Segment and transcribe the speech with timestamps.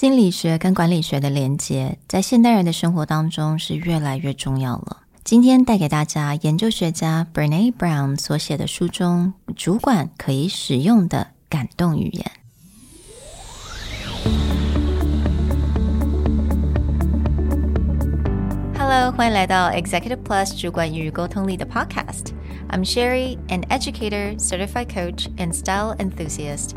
[0.00, 4.98] 心理学跟管理学的连接，在现代人的生活当中是越来越重要了。
[5.24, 12.30] 今天带给大家研究学家 Brene Brown 所写的书中，主管可以使用的感动语言。
[18.78, 22.26] Hello，欢迎来到 Executive Plus 主管与沟通力的 Podcast。
[22.68, 26.76] I'm Sherry, an educator, certified coach, and style enthusiast.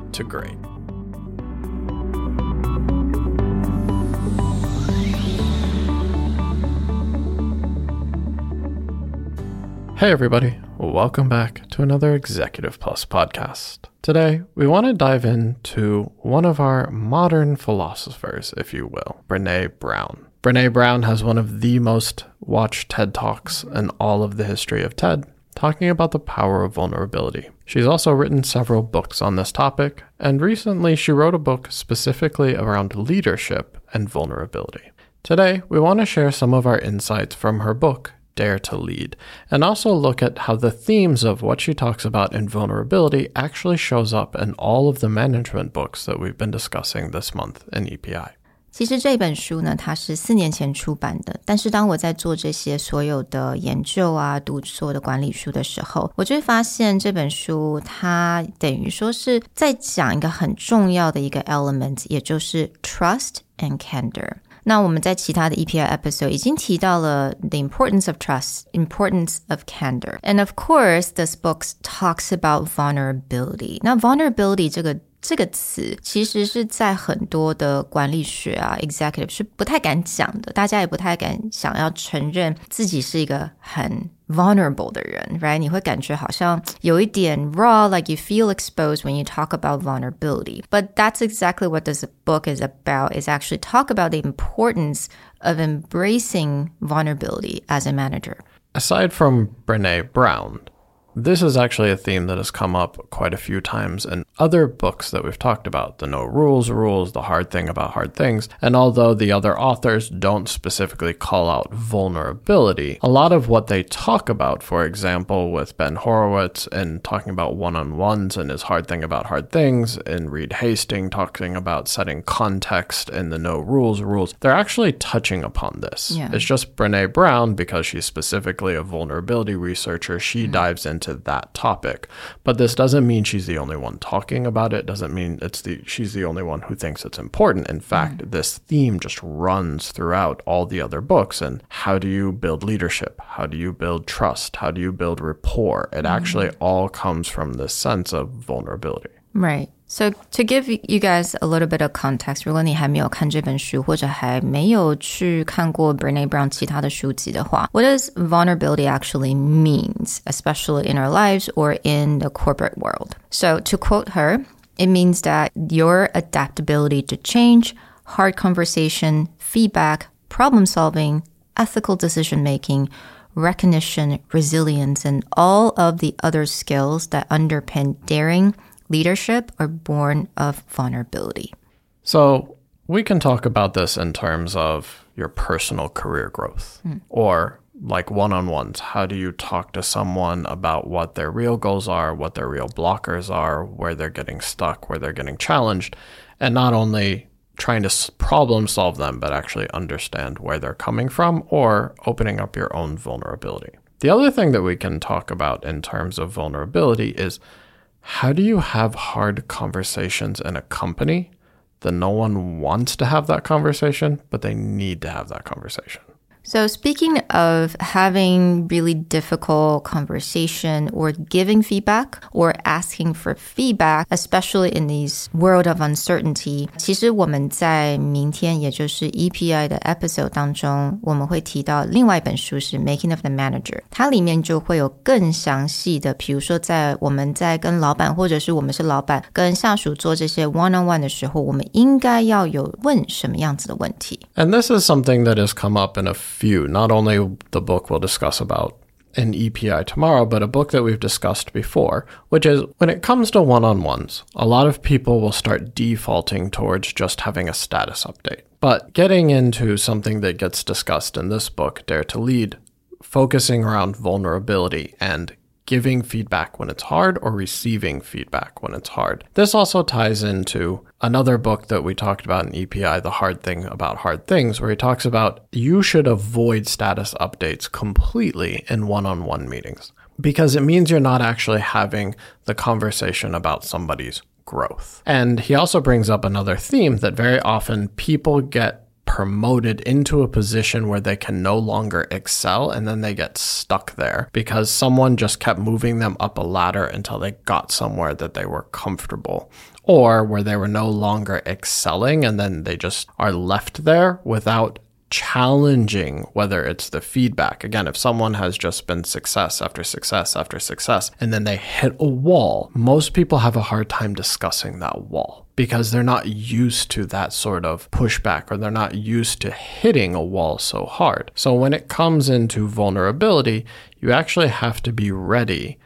[0.13, 0.57] to great.
[9.97, 10.57] Hey, everybody.
[10.79, 13.81] Welcome back to another Executive Plus podcast.
[14.01, 19.77] Today, we want to dive into one of our modern philosophers, if you will, Brene
[19.77, 20.25] Brown.
[20.41, 24.81] Brene Brown has one of the most watched TED Talks in all of the history
[24.81, 27.51] of TED, talking about the power of vulnerability.
[27.71, 32.53] She's also written several books on this topic, and recently she wrote a book specifically
[32.53, 34.91] around leadership and vulnerability.
[35.23, 39.15] Today, we want to share some of our insights from her book, Dare to Lead,
[39.49, 43.77] and also look at how the themes of what she talks about in vulnerability actually
[43.77, 47.87] shows up in all of the management books that we've been discussing this month in
[47.87, 48.31] EPI.
[48.71, 51.39] 其实这本书呢，它是四年前出版的。
[51.45, 64.37] 但是当我在做这些所有的研究啊，读所有的管理书的时候，我就会发现这本书它等于说是在讲一个很重要的一个 element，也就是 trust and candor。
[64.63, 71.65] 那我们在其他的 EPI episode 已经提到了 the importance of trust, importance of candor, and of course, this book
[71.83, 73.79] talks about vulnerability.
[73.81, 85.58] 那 vulnerability 这个这个词其实是在很多的管理学啊，executive 是不太敢讲的，大家也不太敢想要承认自己是一个很 vulnerable 的人，right？
[85.58, 90.62] 你会感觉好像有一点 raw，like you feel exposed when you talk about vulnerability.
[90.70, 93.16] But that's exactly what this book is about.
[93.16, 95.06] Is actually talk about the importance
[95.40, 98.38] of embracing vulnerability as a manager.
[98.74, 100.60] Aside from Brene Brown,
[101.15, 104.67] this is actually a theme that has come up quite a few times in other
[104.67, 108.47] books that we've talked about the no rules rules, the hard thing about hard things.
[108.61, 113.83] And although the other authors don't specifically call out vulnerability, a lot of what they
[113.83, 118.63] talk about, for example, with Ben Horowitz and talking about one on ones and his
[118.63, 123.59] hard thing about hard things, and Reed Hastings talking about setting context in the no
[123.59, 126.11] rules rules, they're actually touching upon this.
[126.11, 126.29] Yeah.
[126.31, 130.51] It's just Brene Brown, because she's specifically a vulnerability researcher, she mm-hmm.
[130.51, 132.07] dives into into that topic.
[132.43, 134.85] But this doesn't mean she's the only one talking about it.
[134.85, 137.69] Doesn't mean it's the she's the only one who thinks it's important.
[137.69, 138.31] In fact, mm.
[138.31, 141.41] this theme just runs throughout all the other books.
[141.41, 143.19] And how do you build leadership?
[143.21, 144.57] How do you build trust?
[144.57, 145.89] How do you build rapport?
[145.91, 146.09] It mm.
[146.09, 149.09] actually all comes from this sense of vulnerability.
[149.33, 149.69] Right.
[149.90, 158.88] So to give you guys a little bit of context，如果你还没有看这本书，或者还没有去看过 Brene Brown 其他的书籍的话，What does vulnerability
[158.88, 163.12] actually means, especially in our lives or in the corporate world?
[163.30, 164.44] So to quote her,
[164.76, 167.74] it means that your adaptability to change,
[168.16, 171.22] hard conversation, feedback, problem solving,
[171.56, 172.88] ethical decision making,
[173.36, 178.54] recognition, resilience, and all of the other skills that underpin daring
[178.91, 181.53] leadership are born of vulnerability.
[182.03, 182.57] So
[182.87, 187.01] we can talk about this in terms of your personal career growth mm.
[187.09, 188.79] or like one on ones.
[188.79, 192.67] How do you talk to someone about what their real goals are, what their real
[192.67, 195.95] blockers are, where they're getting stuck, where they're getting challenged,
[196.39, 197.27] and not only
[197.57, 202.55] trying to problem solve them, but actually understand where they're coming from or opening up
[202.55, 203.71] your own vulnerability.
[203.99, 207.39] The other thing that we can talk about in terms of vulnerability is
[208.01, 211.31] how do you have hard conversations in a company
[211.81, 216.01] that no one wants to have that conversation, but they need to have that conversation?
[216.48, 224.68] So, speaking of having really difficult conversation or giving feedback or asking for feedback, especially
[224.68, 241.00] in this world of uncertainty，其实我们在明天，也就是 EPI 的 episode 当中，我们会提到另外一本书是《Making of the Manager》，它里面就会有更详细的，比如说在我们在跟老板或者是我们是老板跟下属做这些 one on one
[241.00, 244.20] 的时候，我们应该要有问什么样子的问题。
[244.36, 247.99] And this is something that has come up in a few, not only the book we'll
[247.99, 248.75] discuss about
[249.13, 253.29] in EPI tomorrow, but a book that we've discussed before, which is when it comes
[253.29, 257.53] to one on ones, a lot of people will start defaulting towards just having a
[257.53, 258.41] status update.
[258.59, 262.57] But getting into something that gets discussed in this book, Dare to Lead,
[263.03, 265.35] focusing around vulnerability and
[265.71, 269.23] giving feedback when it's hard or receiving feedback when it's hard.
[269.35, 273.63] This also ties into another book that we talked about in EPI, The Hard Thing
[273.63, 279.05] About Hard Things, where he talks about you should avoid status updates completely in one
[279.05, 285.01] on one meetings because it means you're not actually having the conversation about somebody's growth.
[285.05, 288.80] And he also brings up another theme that very often people get
[289.11, 293.93] promoted into a position where they can no longer excel and then they get stuck
[293.97, 298.35] there because someone just kept moving them up a ladder until they got somewhere that
[298.35, 299.51] they were comfortable
[299.83, 304.79] or where they were no longer excelling and then they just are left there without
[305.11, 307.63] challenging whether it's the feedback.
[307.63, 311.95] Again, if someone has just been success after success after success and then they hit
[311.99, 316.89] a wall, most people have a hard time discussing that wall because they're not used
[316.91, 321.29] to that sort of pushback or they're not used to hitting a wall so hard.
[321.35, 323.65] So when it comes into vulnerability,
[323.99, 325.77] you actually have to be ready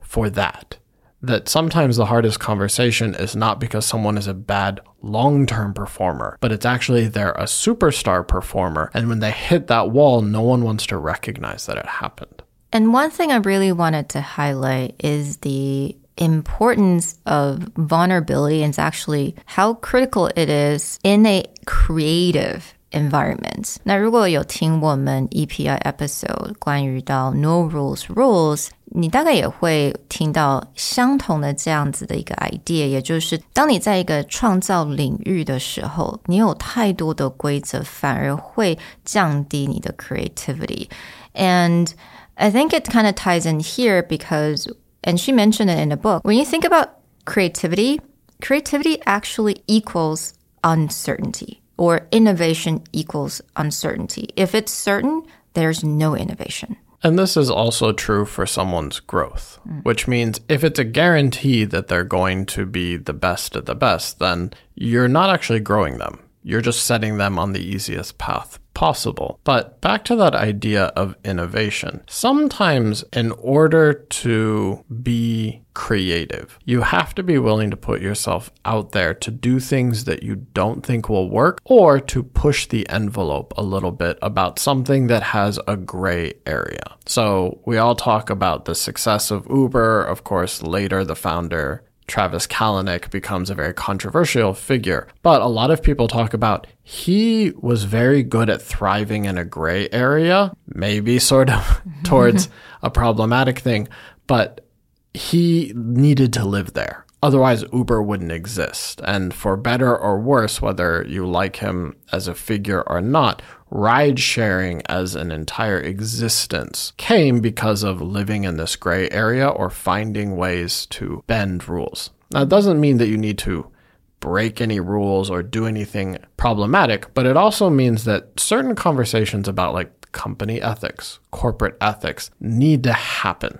[0.00, 0.76] for that
[1.22, 6.36] that sometimes the hardest conversation is not because someone is a bad long term performer,
[6.40, 8.90] but it's actually they're a superstar performer.
[8.94, 12.42] And when they hit that wall, no one wants to recognize that it happened.
[12.72, 19.36] And one thing I really wanted to highlight is the importance of vulnerability and actually
[19.44, 23.75] how critical it is in a creative environment.
[23.83, 41.89] 那如果有听我们 EPI episode 关于到 No Rules Rules，你大概也会听到相同的这样子的一个 idea，也就是当你在一个创造领域的时候，你有太多的规则，反而会降低你的 creativity。And
[42.35, 44.67] I think it kind of ties in here because,
[45.03, 46.89] and she mentioned it in the book, when you think about
[47.23, 48.01] creativity,
[48.41, 50.31] creativity actually equals
[50.63, 54.30] uncertainty or innovation equals uncertainty.
[54.36, 55.22] If it's certain,
[55.54, 56.76] there's no innovation.
[57.02, 59.84] And this is also true for someone's growth, mm.
[59.84, 63.74] which means if it's a guarantee that they're going to be the best at the
[63.74, 66.20] best, then you're not actually growing them.
[66.42, 69.40] You're just setting them on the easiest path possible.
[69.42, 72.02] But back to that idea of innovation.
[72.08, 78.92] Sometimes, in order to be creative, you have to be willing to put yourself out
[78.92, 83.54] there to do things that you don't think will work or to push the envelope
[83.56, 86.96] a little bit about something that has a gray area.
[87.06, 90.04] So, we all talk about the success of Uber.
[90.04, 95.08] Of course, later the founder Travis Kalanick becomes a very controversial figure.
[95.22, 99.44] But a lot of people talk about he was very good at thriving in a
[99.44, 102.48] gray area, maybe sort of towards
[102.82, 103.88] a problematic thing,
[104.26, 104.66] but
[105.14, 107.05] he needed to live there.
[107.26, 109.00] Otherwise, Uber wouldn't exist.
[109.02, 114.20] And for better or worse, whether you like him as a figure or not, ride
[114.20, 120.36] sharing as an entire existence came because of living in this gray area or finding
[120.36, 122.10] ways to bend rules.
[122.30, 123.72] Now, it doesn't mean that you need to
[124.20, 129.74] break any rules or do anything problematic, but it also means that certain conversations about
[129.74, 133.58] like company ethics, corporate ethics need to happen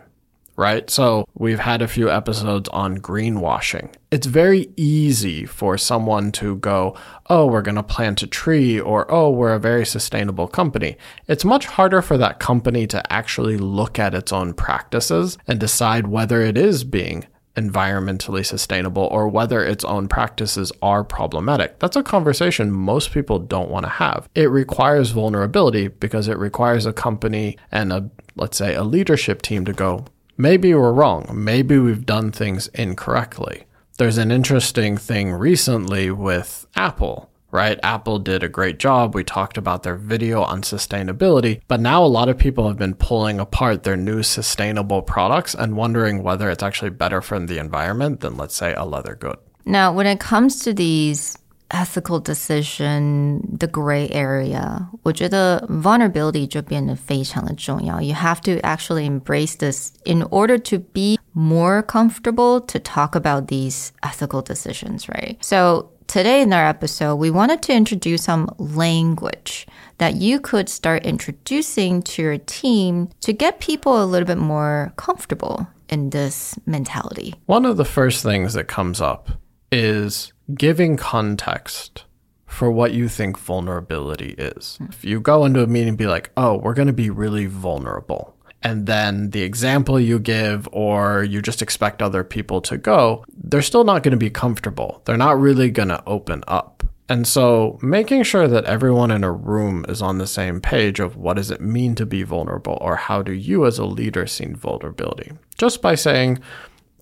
[0.56, 0.88] right?
[0.90, 3.92] So we've had a few episodes on greenwashing.
[4.10, 6.96] It's very easy for someone to go,
[7.28, 10.96] oh, we're going to plant a tree, or oh, we're a very sustainable company.
[11.28, 16.06] It's much harder for that company to actually look at its own practices and decide
[16.06, 21.78] whether it is being environmentally sustainable or whether its own practices are problematic.
[21.78, 24.28] That's a conversation most people don't want to have.
[24.34, 29.64] It requires vulnerability because it requires a company and a let's say a leadership team
[29.64, 30.04] to go,
[30.36, 31.30] maybe we're wrong.
[31.32, 33.64] Maybe we've done things incorrectly.
[33.98, 37.80] There's an interesting thing recently with Apple, right?
[37.82, 39.14] Apple did a great job.
[39.14, 42.94] We talked about their video on sustainability, but now a lot of people have been
[42.94, 48.20] pulling apart their new sustainable products and wondering whether it's actually better for the environment
[48.20, 49.38] than, let's say, a leather good.
[49.64, 51.38] Now, when it comes to these
[51.71, 54.87] ethical decision, the gray area.
[55.03, 58.01] 我觉得 vulnerability 就变得非常的重要.
[58.01, 63.47] You have to actually embrace this in order to be more comfortable to talk about
[63.47, 65.37] these ethical decisions, right?
[65.41, 69.65] So today in our episode, we wanted to introduce some language
[69.97, 74.91] that you could start introducing to your team to get people a little bit more
[74.97, 77.35] comfortable in this mentality.
[77.45, 79.29] One of the first things that comes up
[79.71, 82.04] is giving context
[82.46, 84.76] for what you think vulnerability is.
[84.76, 84.86] Hmm.
[84.90, 87.46] If you go into a meeting and be like, oh, we're going to be really
[87.46, 88.34] vulnerable.
[88.62, 93.62] And then the example you give, or you just expect other people to go, they're
[93.62, 95.02] still not going to be comfortable.
[95.04, 96.82] They're not really going to open up.
[97.08, 101.16] And so making sure that everyone in a room is on the same page of
[101.16, 104.46] what does it mean to be vulnerable or how do you as a leader see
[104.46, 105.32] vulnerability?
[105.56, 106.40] Just by saying,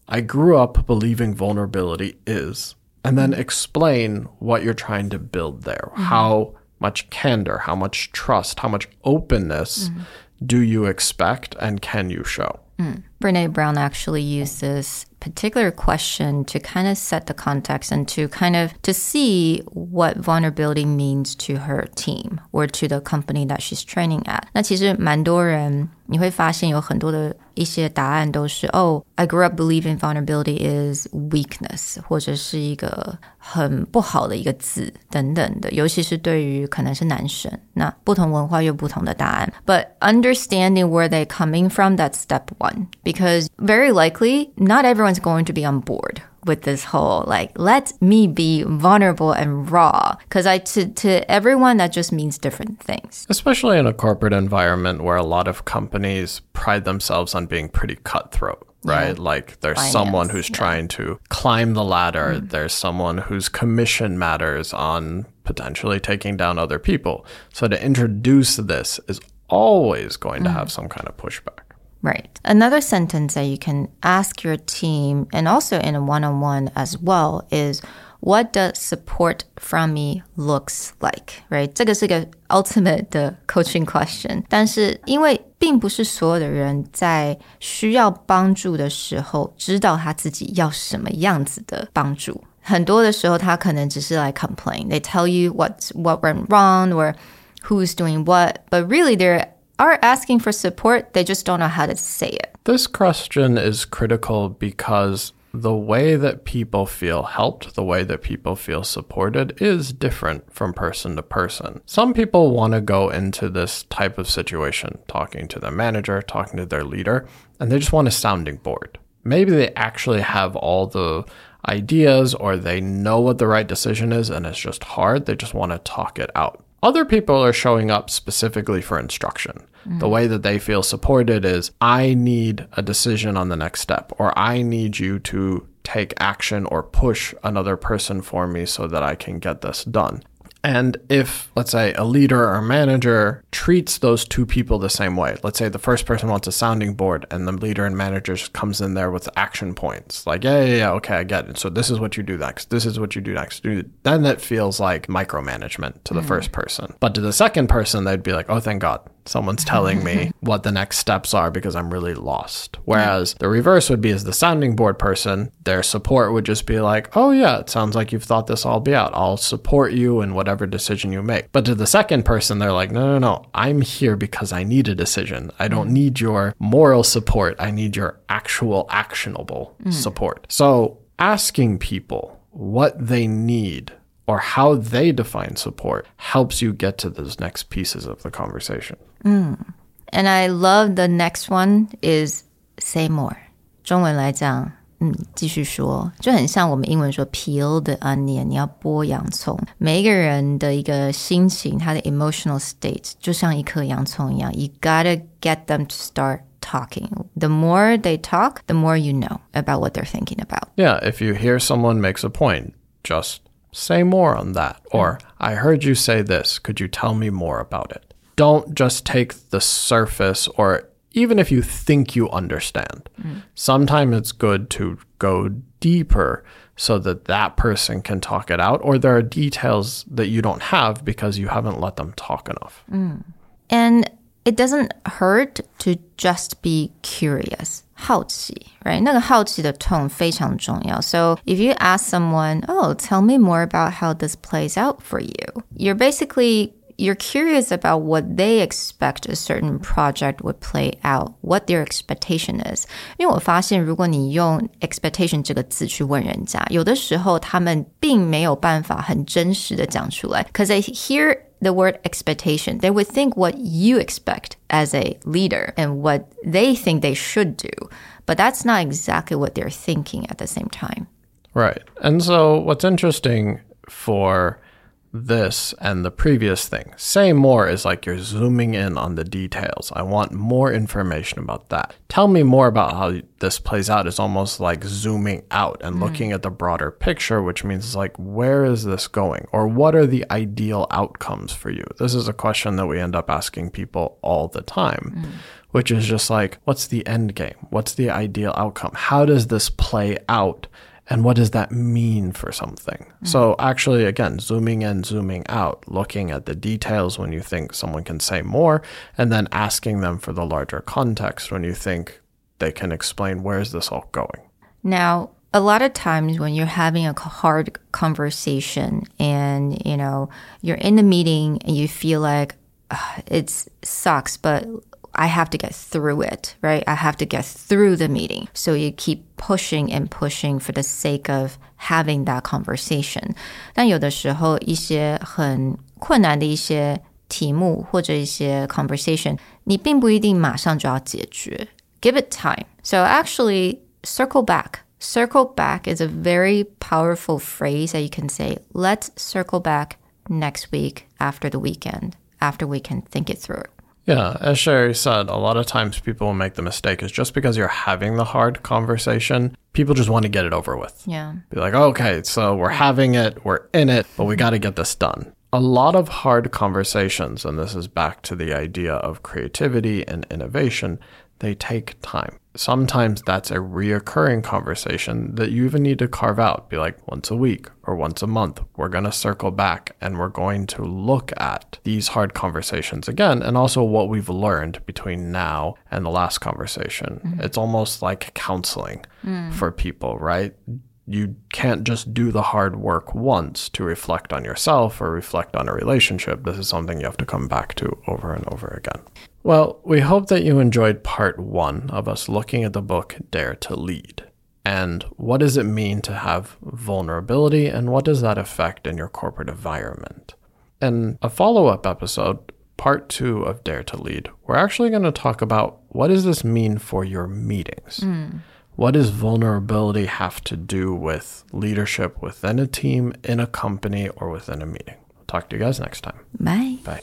[0.07, 5.90] I grew up believing vulnerability is, and then explain what you're trying to build there.
[5.92, 6.04] Mm-hmm.
[6.04, 10.02] How much candor, how much trust, how much openness mm-hmm.
[10.46, 12.60] do you expect and can you show?
[12.80, 13.04] Mm.
[13.22, 18.56] Brene Brown actually uses particular question to kind of set the context and to kind
[18.56, 23.84] of to see what vulnerability means to her team or to the company that she's
[23.84, 24.48] training at.
[24.54, 39.54] 那其实蛮多人 你会发现有很多的一些答案都是哦，I grew up believing vulnerability is weakness，或者是一个很不好的一个字等等的，尤其是对于可能是男生，那不同文化有不同的答案。
[39.66, 45.54] But understanding where they're coming from, that's step one, because very likely not everyone's going to
[45.54, 50.59] be on board with this whole like let me be vulnerable and raw because i
[50.59, 55.23] to, to everyone that just means different things especially in a corporate environment where a
[55.23, 59.17] lot of companies pride themselves on being pretty cutthroat right?
[59.17, 59.23] Yeah.
[59.23, 60.57] Like there's Finance, someone who's yeah.
[60.57, 62.35] trying to climb the ladder.
[62.35, 62.51] Mm.
[62.51, 67.27] There's someone whose commission matters on potentially taking down other people.
[67.53, 70.45] So to introduce this is always going mm.
[70.45, 71.61] to have some kind of pushback.
[72.04, 72.30] Right.
[72.46, 76.72] Another sentence that you can ask your team and also in a one on one
[76.74, 77.82] as well is
[78.22, 81.70] what does support from me looks like, right?
[81.74, 92.42] 这个是个 ultimate 的 coaching question，但是因为并不是所有的人在需要帮助的时候知道他自己要什么样子的帮助。
[92.62, 94.88] 很多的时候，他可能只是来 complain.
[94.88, 97.16] They tell you what what went wrong or
[97.64, 99.48] who's doing what, but really they're
[99.79, 102.55] are asking for support, they just don't know how to say it.
[102.65, 108.57] This question is critical because the way that people feel helped, the way that people
[108.57, 111.81] feel supported is different from person to person.
[111.87, 116.57] Some people want to go into this type of situation, talking to their manager, talking
[116.57, 117.29] to their leader,
[117.61, 118.99] and they just want a sounding board.
[119.23, 121.25] Maybe they actually have all the
[121.69, 125.27] ideas or they know what the right decision is and it's just hard.
[125.27, 126.65] They just want to talk it out.
[126.85, 129.67] Other people are showing up specifically for instruction.
[129.89, 130.01] Mm.
[130.01, 134.13] The way that they feel supported is I need a decision on the next step,
[134.19, 139.03] or I need you to take action or push another person for me so that
[139.03, 140.25] I can get this done.
[140.65, 145.15] And if, let's say, a leader or a manager treats those two people the same
[145.15, 148.35] way, let's say the first person wants a sounding board and the leader and manager
[148.35, 151.59] just comes in there with action points, like, yeah, yeah, yeah, okay, I get it.
[151.59, 152.71] So this is what you do next.
[152.71, 153.63] This is what you do next.
[153.63, 156.27] Then that feels like micromanagement to the mm.
[156.27, 156.95] first person.
[156.99, 160.63] But to the second person, they'd be like, oh, thank God someone's telling me what
[160.63, 162.79] the next steps are because I'm really lost.
[162.85, 166.81] Whereas the reverse would be as the sounding board person, their support would just be
[166.81, 169.13] like, oh, yeah, it sounds like you've thought this all be out.
[169.15, 171.51] I'll support you in whatever decision you make.
[171.53, 174.89] But to the second person, they're like, no, no, no, I'm here because I need
[174.89, 175.51] a decision.
[175.59, 175.93] I don't mm.
[175.93, 177.57] need your moral support.
[177.59, 179.93] I need your actual actionable mm.
[179.93, 180.47] support.
[180.49, 183.93] So asking people what they need
[184.26, 188.98] or how they define support helps you get to those next pieces of the conversation.
[189.24, 189.58] Mm.
[190.12, 192.44] And I love the next one is
[192.80, 193.38] say more.
[193.84, 199.60] 中文来讲，嗯，继续说，就很像我们英文说 peel the onion，你要剥洋葱。
[199.78, 207.10] 每一个人的一个心情，他的 emotional state 就像一颗洋葱一样，you gotta get them to start talking.
[207.38, 210.70] The more they talk, the more you know about what they're thinking about.
[210.76, 212.74] Yeah, if you hear someone makes a point,
[213.04, 213.40] just
[213.75, 214.81] say more on that.
[214.91, 216.59] Or, I heard you say this.
[216.59, 218.15] Could you tell me more about it?
[218.37, 223.09] Don't just take the surface or even if you think you understand.
[223.23, 223.43] Mm.
[223.55, 225.49] Sometimes it's good to go
[225.81, 226.45] deeper
[226.77, 230.61] so that that person can talk it out, or there are details that you don't
[230.61, 232.83] have because you haven't let them talk enough.
[232.91, 233.23] Mm.
[233.71, 234.11] And
[234.44, 237.80] it doesn't hurt to just be curious.
[237.94, 239.02] 好奇，right？
[239.02, 241.02] 那个好奇的 tone 非常重要。
[241.02, 245.64] So if you ask someone, "Oh, tell me more about how this plays out for you,"
[245.76, 251.66] you're basically you're curious about what they expect a certain project would play out, what
[251.68, 252.86] their expectation is.
[253.18, 264.95] 因为我发现，如果你用 expectation 这个字去问人家，有的时候他们并没有办法很真实的讲出来，because they hear the word expectation, they would think what you expect as
[264.95, 267.71] a leader and what they think they should do.
[268.27, 271.09] But that's not exactly what they're thinking at the same time.
[271.53, 271.83] Right.
[272.01, 274.59] And so what's interesting for
[275.17, 276.93] this and the previous thing.
[276.97, 279.93] Say more is like you're zooming in on the details.
[279.95, 281.95] I want more information about that.
[282.09, 286.01] Tell me more about how this plays out is almost like zooming out and mm.
[286.01, 289.47] looking at the broader picture, which means like, where is this going?
[289.53, 291.85] Or what are the ideal outcomes for you?
[292.01, 295.15] This is a question that we end up asking people all the time.
[295.17, 295.31] Mm.
[295.71, 297.57] Which is just like, what's the end game?
[297.71, 298.93] What's the ideal outcome?
[298.95, 300.69] How does this play out
[301.09, 302.99] and what does that mean for something?
[302.99, 303.27] Mm-hmm.
[303.27, 308.05] So, actually, again, zooming in, zooming out, looking at the details when you think someone
[308.05, 308.83] can say more,
[309.19, 312.21] and then asking them for the larger context when you think
[312.59, 314.41] they can explain where is this all going.
[314.83, 320.29] Now, a lot of times when you're having a hard conversation and you know
[320.61, 322.57] you're in a meeting and you feel like
[323.29, 323.51] it
[323.83, 324.67] sucks but
[325.14, 326.84] I have to get through it, right?
[326.86, 328.48] I have to get through the meeting.
[328.54, 333.36] So you keep pushing and pushing for the sake of having that conversation.
[333.74, 341.68] 但有的时候一些很困难的一些题目或者一些 conversation，你并不一定马上就要解决。
[342.02, 342.66] Give it time.
[342.84, 344.82] So actually, circle back.
[345.02, 348.60] Circle back is a very powerful phrase that you can say.
[348.74, 349.98] Let's circle back
[350.30, 353.64] next week after the weekend, after we can think it through.
[354.07, 357.33] Yeah, as Sherry said, a lot of times people will make the mistake is just
[357.33, 361.03] because you're having the hard conversation, people just want to get it over with.
[361.07, 361.35] Yeah.
[361.51, 364.77] Be like, okay, so we're having it, we're in it, but we got to get
[364.77, 365.33] this done.
[365.53, 370.27] A lot of hard conversations, and this is back to the idea of creativity and
[370.31, 370.99] innovation,
[371.39, 376.71] they take time sometimes that's a reoccurring conversation that you even need to carve out.
[376.71, 380.19] Be like once a week or once a month, we're going to circle back and
[380.19, 385.33] we're going to look at these hard conversations again and also what we've learned between
[385.33, 387.21] now and the last conversation.
[387.25, 387.41] Mm-hmm.
[387.41, 389.53] It's almost like counseling mm.
[389.53, 390.55] for people, right?
[391.07, 395.69] You can't just do the hard work once to reflect on yourself or reflect on
[395.69, 396.45] a relationship.
[396.45, 399.03] This is something you have to come back to over and over again.
[399.45, 403.55] Well, we hope that you enjoyed part one of us looking at the book Dare
[403.57, 404.25] to Lead.
[404.65, 409.11] And what does it mean to have vulnerability, and what does that affect in your
[409.11, 410.35] corporate environment?
[410.81, 412.39] In a follow up episode,
[412.79, 416.43] part two of Dare to Lead, we're actually going to talk about what does this
[416.43, 418.01] mean for your meetings?
[418.01, 418.41] Mm.
[418.77, 424.31] What does vulnerability have to do with leadership within a team, in a company, or
[424.31, 424.97] within a meeting?
[425.19, 426.21] I'll talk to you guys next time.
[426.41, 426.79] Bye.
[426.83, 427.03] Bye.